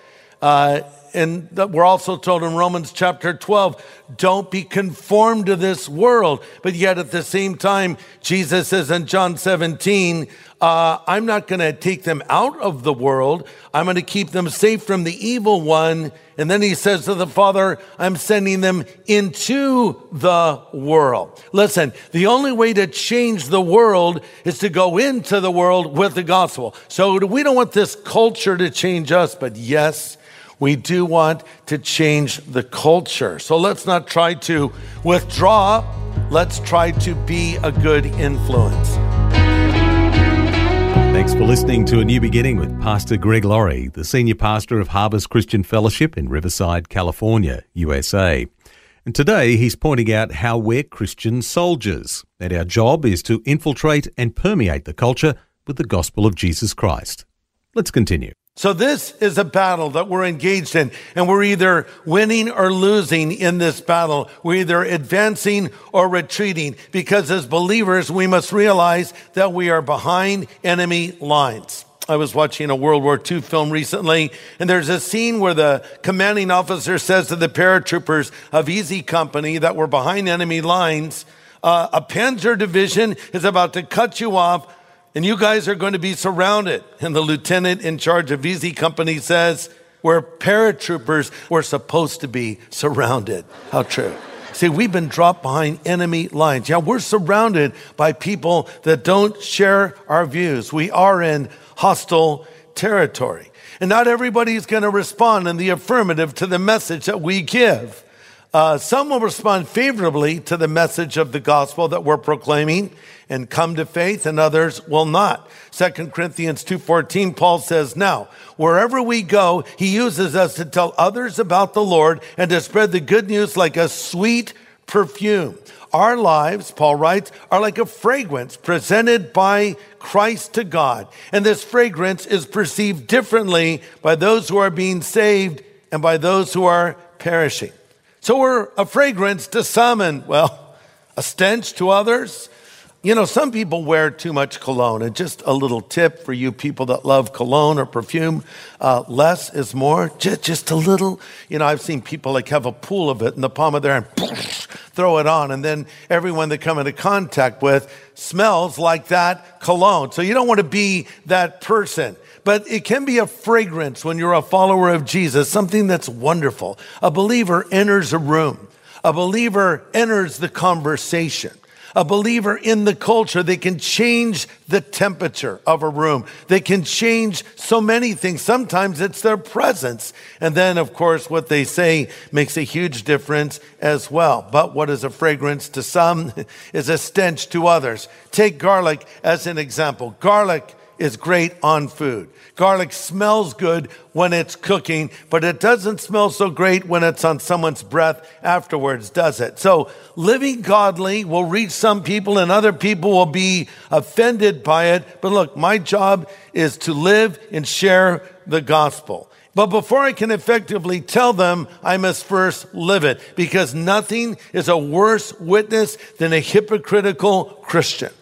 Uh, 0.40 0.82
and 1.14 1.50
we're 1.50 1.84
also 1.84 2.16
told 2.16 2.42
in 2.42 2.54
Romans 2.54 2.92
chapter 2.92 3.34
12, 3.34 3.84
don't 4.16 4.50
be 4.50 4.62
conformed 4.62 5.46
to 5.46 5.56
this 5.56 5.88
world. 5.88 6.42
But 6.62 6.74
yet 6.74 6.98
at 6.98 7.10
the 7.10 7.22
same 7.22 7.56
time, 7.56 7.96
Jesus 8.20 8.68
says 8.68 8.90
in 8.90 9.06
John 9.06 9.36
17, 9.36 10.26
uh, 10.62 11.00
I'm 11.08 11.26
not 11.26 11.48
going 11.48 11.58
to 11.58 11.72
take 11.72 12.04
them 12.04 12.22
out 12.30 12.58
of 12.60 12.84
the 12.84 12.92
world. 12.92 13.48
I'm 13.74 13.84
going 13.84 13.96
to 13.96 14.02
keep 14.02 14.30
them 14.30 14.48
safe 14.48 14.84
from 14.84 15.02
the 15.02 15.28
evil 15.28 15.60
one. 15.60 16.12
And 16.38 16.48
then 16.48 16.62
he 16.62 16.76
says 16.76 17.06
to 17.06 17.14
the 17.14 17.26
Father, 17.26 17.80
I'm 17.98 18.14
sending 18.14 18.60
them 18.60 18.84
into 19.06 20.00
the 20.12 20.62
world. 20.72 21.42
Listen, 21.52 21.92
the 22.12 22.26
only 22.26 22.52
way 22.52 22.72
to 22.74 22.86
change 22.86 23.48
the 23.48 23.60
world 23.60 24.24
is 24.44 24.58
to 24.58 24.68
go 24.68 24.98
into 24.98 25.40
the 25.40 25.50
world 25.50 25.98
with 25.98 26.14
the 26.14 26.22
gospel. 26.22 26.76
So 26.86 27.18
we 27.26 27.42
don't 27.42 27.56
want 27.56 27.72
this 27.72 27.96
culture 27.96 28.56
to 28.56 28.70
change 28.70 29.10
us, 29.10 29.34
but 29.34 29.56
yes, 29.56 30.16
we 30.60 30.76
do 30.76 31.04
want 31.04 31.42
to 31.66 31.76
change 31.76 32.36
the 32.36 32.62
culture. 32.62 33.40
So 33.40 33.56
let's 33.56 33.84
not 33.84 34.06
try 34.06 34.34
to 34.34 34.72
withdraw. 35.02 35.84
Let's 36.30 36.60
try 36.60 36.92
to 36.92 37.16
be 37.16 37.56
a 37.64 37.72
good 37.72 38.06
influence. 38.06 39.11
Thanks 41.22 41.34
for 41.34 41.44
listening 41.44 41.84
to 41.84 42.00
A 42.00 42.04
New 42.04 42.20
Beginning 42.20 42.56
with 42.56 42.82
Pastor 42.82 43.16
Greg 43.16 43.44
Laurie, 43.44 43.86
the 43.86 44.04
senior 44.04 44.34
pastor 44.34 44.80
of 44.80 44.88
Harvest 44.88 45.30
Christian 45.30 45.62
Fellowship 45.62 46.18
in 46.18 46.28
Riverside, 46.28 46.88
California, 46.88 47.62
USA. 47.74 48.44
And 49.06 49.14
today 49.14 49.56
he's 49.56 49.76
pointing 49.76 50.12
out 50.12 50.32
how 50.32 50.58
we're 50.58 50.82
Christian 50.82 51.40
soldiers, 51.40 52.24
and 52.40 52.52
our 52.52 52.64
job 52.64 53.04
is 53.04 53.22
to 53.22 53.40
infiltrate 53.46 54.08
and 54.18 54.34
permeate 54.34 54.84
the 54.84 54.92
culture 54.92 55.36
with 55.64 55.76
the 55.76 55.84
gospel 55.84 56.26
of 56.26 56.34
Jesus 56.34 56.74
Christ. 56.74 57.24
Let's 57.72 57.92
continue. 57.92 58.32
So 58.54 58.74
this 58.74 59.12
is 59.12 59.38
a 59.38 59.44
battle 59.44 59.90
that 59.90 60.08
we're 60.08 60.26
engaged 60.26 60.76
in, 60.76 60.92
and 61.14 61.26
we're 61.26 61.42
either 61.44 61.86
winning 62.04 62.50
or 62.50 62.70
losing 62.70 63.32
in 63.32 63.56
this 63.56 63.80
battle. 63.80 64.28
We're 64.42 64.60
either 64.60 64.84
advancing 64.84 65.70
or 65.90 66.06
retreating, 66.06 66.76
because 66.90 67.30
as 67.30 67.46
believers, 67.46 68.10
we 68.10 68.26
must 68.26 68.52
realize 68.52 69.14
that 69.32 69.54
we 69.54 69.70
are 69.70 69.80
behind 69.80 70.48
enemy 70.62 71.12
lines. 71.18 71.86
I 72.08 72.16
was 72.16 72.34
watching 72.34 72.68
a 72.68 72.76
World 72.76 73.02
War 73.02 73.18
II 73.18 73.40
film 73.40 73.70
recently, 73.70 74.32
and 74.58 74.68
there's 74.68 74.90
a 74.90 75.00
scene 75.00 75.40
where 75.40 75.54
the 75.54 75.86
commanding 76.02 76.50
officer 76.50 76.98
says 76.98 77.28
to 77.28 77.36
the 77.36 77.48
paratroopers 77.48 78.32
of 78.52 78.68
Easy 78.68 79.02
Company 79.02 79.58
that 79.58 79.76
were 79.76 79.86
behind 79.86 80.28
enemy 80.28 80.60
lines, 80.60 81.24
uh, 81.62 81.88
a 81.92 82.02
Panzer 82.02 82.58
division 82.58 83.16
is 83.32 83.44
about 83.44 83.72
to 83.74 83.82
cut 83.82 84.20
you 84.20 84.36
off 84.36 84.74
and 85.14 85.24
you 85.24 85.36
guys 85.36 85.68
are 85.68 85.74
going 85.74 85.92
to 85.92 85.98
be 85.98 86.14
surrounded. 86.14 86.82
And 87.00 87.14
the 87.14 87.20
lieutenant 87.20 87.82
in 87.82 87.98
charge 87.98 88.30
of 88.30 88.46
Easy 88.46 88.72
Company 88.72 89.18
says, 89.18 89.68
We're 90.02 90.22
paratroopers 90.22 91.30
We're 91.50 91.62
supposed 91.62 92.20
to 92.22 92.28
be 92.28 92.58
surrounded. 92.70 93.44
How 93.70 93.82
true. 93.82 94.14
See, 94.52 94.68
we've 94.68 94.92
been 94.92 95.08
dropped 95.08 95.42
behind 95.42 95.80
enemy 95.86 96.28
lines. 96.28 96.68
Yeah, 96.68 96.78
we're 96.78 97.00
surrounded 97.00 97.72
by 97.96 98.12
people 98.12 98.68
that 98.82 99.02
don't 99.02 99.40
share 99.42 99.96
our 100.08 100.26
views. 100.26 100.72
We 100.72 100.90
are 100.90 101.22
in 101.22 101.48
hostile 101.76 102.46
territory. 102.74 103.50
And 103.80 103.88
not 103.88 104.06
everybody 104.06 104.54
is 104.54 104.66
going 104.66 104.82
to 104.82 104.90
respond 104.90 105.48
in 105.48 105.56
the 105.56 105.70
affirmative 105.70 106.34
to 106.36 106.46
the 106.46 106.58
message 106.58 107.06
that 107.06 107.20
we 107.20 107.40
give. 107.42 108.04
Uh, 108.54 108.76
some 108.76 109.08
will 109.08 109.20
respond 109.20 109.66
favorably 109.66 110.38
to 110.38 110.58
the 110.58 110.68
message 110.68 111.16
of 111.16 111.32
the 111.32 111.40
gospel 111.40 111.88
that 111.88 112.04
we're 112.04 112.18
proclaiming 112.18 112.90
and 113.30 113.48
come 113.48 113.74
to 113.76 113.86
faith 113.86 114.26
and 114.26 114.38
others 114.38 114.86
will 114.86 115.06
not. 115.06 115.48
2 115.70 116.12
Corinthians 116.12 116.62
2:14 116.62 117.32
Paul 117.32 117.60
says, 117.60 117.96
"Now, 117.96 118.28
wherever 118.58 119.00
we 119.00 119.22
go, 119.22 119.64
he 119.78 119.86
uses 119.86 120.36
us 120.36 120.52
to 120.54 120.66
tell 120.66 120.94
others 120.98 121.38
about 121.38 121.72
the 121.72 121.82
Lord 121.82 122.20
and 122.36 122.50
to 122.50 122.60
spread 122.60 122.92
the 122.92 123.00
good 123.00 123.30
news 123.30 123.56
like 123.56 123.78
a 123.78 123.88
sweet 123.88 124.52
perfume." 124.86 125.56
Our 125.94 126.18
lives, 126.18 126.72
Paul 126.72 126.96
writes, 126.96 127.32
are 127.50 127.60
like 127.60 127.78
a 127.78 127.86
fragrance 127.86 128.56
presented 128.56 129.32
by 129.32 129.76
Christ 129.98 130.54
to 130.54 130.64
God. 130.64 131.06
And 131.32 131.44
this 131.44 131.62
fragrance 131.62 132.26
is 132.26 132.44
perceived 132.44 133.06
differently 133.06 133.82
by 134.02 134.14
those 134.14 134.48
who 134.48 134.58
are 134.58 134.70
being 134.70 135.00
saved 135.00 135.62
and 135.90 136.02
by 136.02 136.18
those 136.18 136.52
who 136.52 136.64
are 136.64 136.96
perishing. 137.18 137.72
So 138.22 138.38
we're 138.38 138.68
a 138.78 138.86
fragrance 138.86 139.48
to 139.48 139.64
some 139.64 140.00
and, 140.00 140.24
well, 140.28 140.76
a 141.16 141.22
stench 141.24 141.72
to 141.74 141.90
others. 141.90 142.48
You 143.02 143.16
know, 143.16 143.24
some 143.24 143.50
people 143.50 143.84
wear 143.84 144.12
too 144.12 144.32
much 144.32 144.60
cologne. 144.60 145.02
And 145.02 145.16
just 145.16 145.42
a 145.44 145.52
little 145.52 145.80
tip 145.80 146.24
for 146.24 146.32
you 146.32 146.52
people 146.52 146.86
that 146.86 147.04
love 147.04 147.32
cologne 147.32 147.80
or 147.80 147.84
perfume 147.84 148.44
uh, 148.80 149.02
less 149.08 149.52
is 149.52 149.74
more. 149.74 150.12
Just, 150.18 150.42
just 150.42 150.70
a 150.70 150.76
little. 150.76 151.20
You 151.48 151.58
know, 151.58 151.66
I've 151.66 151.80
seen 151.80 152.00
people 152.00 152.32
like 152.32 152.48
have 152.50 152.64
a 152.64 152.70
pool 152.70 153.10
of 153.10 153.22
it 153.22 153.34
in 153.34 153.40
the 153.40 153.50
palm 153.50 153.74
of 153.74 153.82
their 153.82 153.94
hand, 153.94 154.06
throw 154.16 155.18
it 155.18 155.26
on. 155.26 155.50
And 155.50 155.64
then 155.64 155.88
everyone 156.08 156.48
they 156.48 156.58
come 156.58 156.78
into 156.78 156.92
contact 156.92 157.60
with 157.60 157.92
smells 158.14 158.78
like 158.78 159.08
that 159.08 159.60
cologne. 159.60 160.12
So 160.12 160.22
you 160.22 160.32
don't 160.32 160.46
want 160.46 160.58
to 160.58 160.64
be 160.64 161.08
that 161.26 161.60
person 161.60 162.14
but 162.44 162.68
it 162.68 162.84
can 162.84 163.04
be 163.04 163.18
a 163.18 163.26
fragrance 163.26 164.04
when 164.04 164.18
you're 164.18 164.32
a 164.32 164.42
follower 164.42 164.90
of 164.90 165.04
Jesus, 165.04 165.48
something 165.48 165.86
that's 165.86 166.08
wonderful. 166.08 166.78
A 167.00 167.10
believer 167.10 167.66
enters 167.70 168.12
a 168.12 168.18
room. 168.18 168.68
A 169.04 169.12
believer 169.12 169.84
enters 169.94 170.38
the 170.38 170.48
conversation. 170.48 171.52
A 171.94 172.04
believer 172.04 172.56
in 172.56 172.84
the 172.84 172.94
culture, 172.94 173.42
they 173.42 173.58
can 173.58 173.78
change 173.78 174.46
the 174.66 174.80
temperature 174.80 175.60
of 175.66 175.82
a 175.82 175.88
room. 175.88 176.24
They 176.48 176.60
can 176.60 176.84
change 176.84 177.44
so 177.56 177.82
many 177.82 178.14
things. 178.14 178.40
Sometimes 178.40 179.00
it's 179.00 179.20
their 179.20 179.36
presence. 179.36 180.14
And 180.40 180.54
then, 180.54 180.78
of 180.78 180.94
course, 180.94 181.28
what 181.28 181.48
they 181.48 181.64
say 181.64 182.08
makes 182.30 182.56
a 182.56 182.62
huge 182.62 183.02
difference 183.02 183.60
as 183.78 184.10
well. 184.10 184.46
But 184.50 184.74
what 184.74 184.88
is 184.88 185.04
a 185.04 185.10
fragrance 185.10 185.68
to 185.70 185.82
some 185.82 186.32
is 186.72 186.88
a 186.88 186.96
stench 186.96 187.50
to 187.50 187.66
others. 187.66 188.08
Take 188.30 188.58
garlic 188.58 189.04
as 189.22 189.46
an 189.46 189.58
example. 189.58 190.16
Garlic 190.18 190.74
is 191.02 191.16
great 191.16 191.52
on 191.64 191.88
food. 191.88 192.28
Garlic 192.54 192.92
smells 192.92 193.54
good 193.54 193.90
when 194.12 194.32
it's 194.32 194.54
cooking, 194.54 195.10
but 195.30 195.42
it 195.42 195.58
doesn't 195.58 196.00
smell 196.00 196.30
so 196.30 196.48
great 196.48 196.86
when 196.86 197.02
it's 197.02 197.24
on 197.24 197.40
someone's 197.40 197.82
breath 197.82 198.24
afterwards, 198.40 199.10
does 199.10 199.40
it? 199.40 199.58
So 199.58 199.90
living 200.14 200.60
godly 200.60 201.24
will 201.24 201.44
reach 201.44 201.72
some 201.72 202.04
people 202.04 202.38
and 202.38 202.52
other 202.52 202.72
people 202.72 203.10
will 203.10 203.26
be 203.26 203.68
offended 203.90 204.62
by 204.62 204.92
it. 204.92 205.20
But 205.20 205.32
look, 205.32 205.56
my 205.56 205.78
job 205.78 206.28
is 206.52 206.76
to 206.78 206.92
live 206.92 207.36
and 207.50 207.66
share 207.66 208.22
the 208.46 208.60
gospel. 208.60 209.28
But 209.56 209.66
before 209.66 210.00
I 210.00 210.12
can 210.12 210.30
effectively 210.30 211.00
tell 211.00 211.32
them, 211.32 211.66
I 211.82 211.96
must 211.96 212.24
first 212.24 212.72
live 212.74 213.02
it 213.02 213.20
because 213.34 213.74
nothing 213.74 214.38
is 214.52 214.68
a 214.68 214.78
worse 214.78 215.32
witness 215.40 215.96
than 216.18 216.32
a 216.32 216.38
hypocritical 216.38 217.44
Christian. 217.62 218.12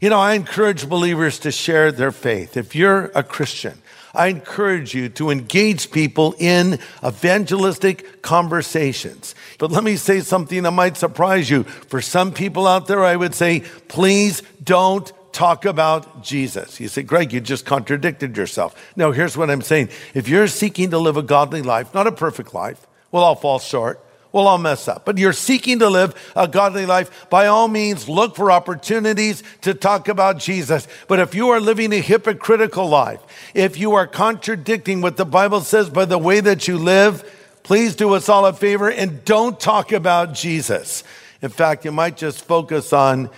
You 0.00 0.08
know, 0.08 0.18
I 0.18 0.32
encourage 0.32 0.88
believers 0.88 1.40
to 1.40 1.52
share 1.52 1.92
their 1.92 2.10
faith. 2.10 2.56
If 2.56 2.74
you're 2.74 3.12
a 3.14 3.22
Christian, 3.22 3.82
I 4.14 4.28
encourage 4.28 4.94
you 4.94 5.10
to 5.10 5.28
engage 5.28 5.90
people 5.90 6.34
in 6.38 6.78
evangelistic 7.04 8.22
conversations. 8.22 9.34
But 9.58 9.70
let 9.70 9.84
me 9.84 9.96
say 9.96 10.20
something 10.20 10.62
that 10.62 10.70
might 10.70 10.96
surprise 10.96 11.50
you. 11.50 11.64
For 11.64 12.00
some 12.00 12.32
people 12.32 12.66
out 12.66 12.86
there, 12.86 13.04
I 13.04 13.14
would 13.14 13.34
say, 13.34 13.60
please 13.88 14.42
don't 14.64 15.12
talk 15.32 15.66
about 15.66 16.24
Jesus. 16.24 16.80
You 16.80 16.88
say, 16.88 17.02
Greg, 17.02 17.34
you 17.34 17.42
just 17.42 17.66
contradicted 17.66 18.38
yourself. 18.38 18.74
No, 18.96 19.12
here's 19.12 19.36
what 19.36 19.50
I'm 19.50 19.62
saying. 19.62 19.90
If 20.14 20.28
you're 20.28 20.48
seeking 20.48 20.90
to 20.90 20.98
live 20.98 21.18
a 21.18 21.22
godly 21.22 21.60
life, 21.60 21.92
not 21.92 22.06
a 22.06 22.12
perfect 22.12 22.54
life, 22.54 22.86
we'll 23.12 23.22
all 23.22 23.36
fall 23.36 23.58
short. 23.58 24.02
We'll 24.32 24.46
all 24.46 24.58
mess 24.58 24.86
up. 24.86 25.04
But 25.04 25.18
you're 25.18 25.32
seeking 25.32 25.80
to 25.80 25.88
live 25.88 26.14
a 26.36 26.46
godly 26.46 26.86
life. 26.86 27.28
By 27.30 27.46
all 27.46 27.66
means, 27.66 28.08
look 28.08 28.36
for 28.36 28.52
opportunities 28.52 29.42
to 29.62 29.74
talk 29.74 30.08
about 30.08 30.38
Jesus. 30.38 30.86
But 31.08 31.18
if 31.18 31.34
you 31.34 31.48
are 31.48 31.60
living 31.60 31.92
a 31.92 32.00
hypocritical 32.00 32.88
life, 32.88 33.20
if 33.54 33.76
you 33.76 33.94
are 33.94 34.06
contradicting 34.06 35.00
what 35.00 35.16
the 35.16 35.24
Bible 35.24 35.62
says 35.62 35.90
by 35.90 36.04
the 36.04 36.18
way 36.18 36.40
that 36.40 36.68
you 36.68 36.78
live, 36.78 37.28
please 37.64 37.96
do 37.96 38.14
us 38.14 38.28
all 38.28 38.46
a 38.46 38.52
favor 38.52 38.90
and 38.90 39.24
don't 39.24 39.58
talk 39.58 39.90
about 39.90 40.32
Jesus. 40.32 41.02
In 41.42 41.48
fact, 41.48 41.84
you 41.84 41.92
might 41.92 42.16
just 42.16 42.44
focus 42.44 42.92
on 42.92 43.30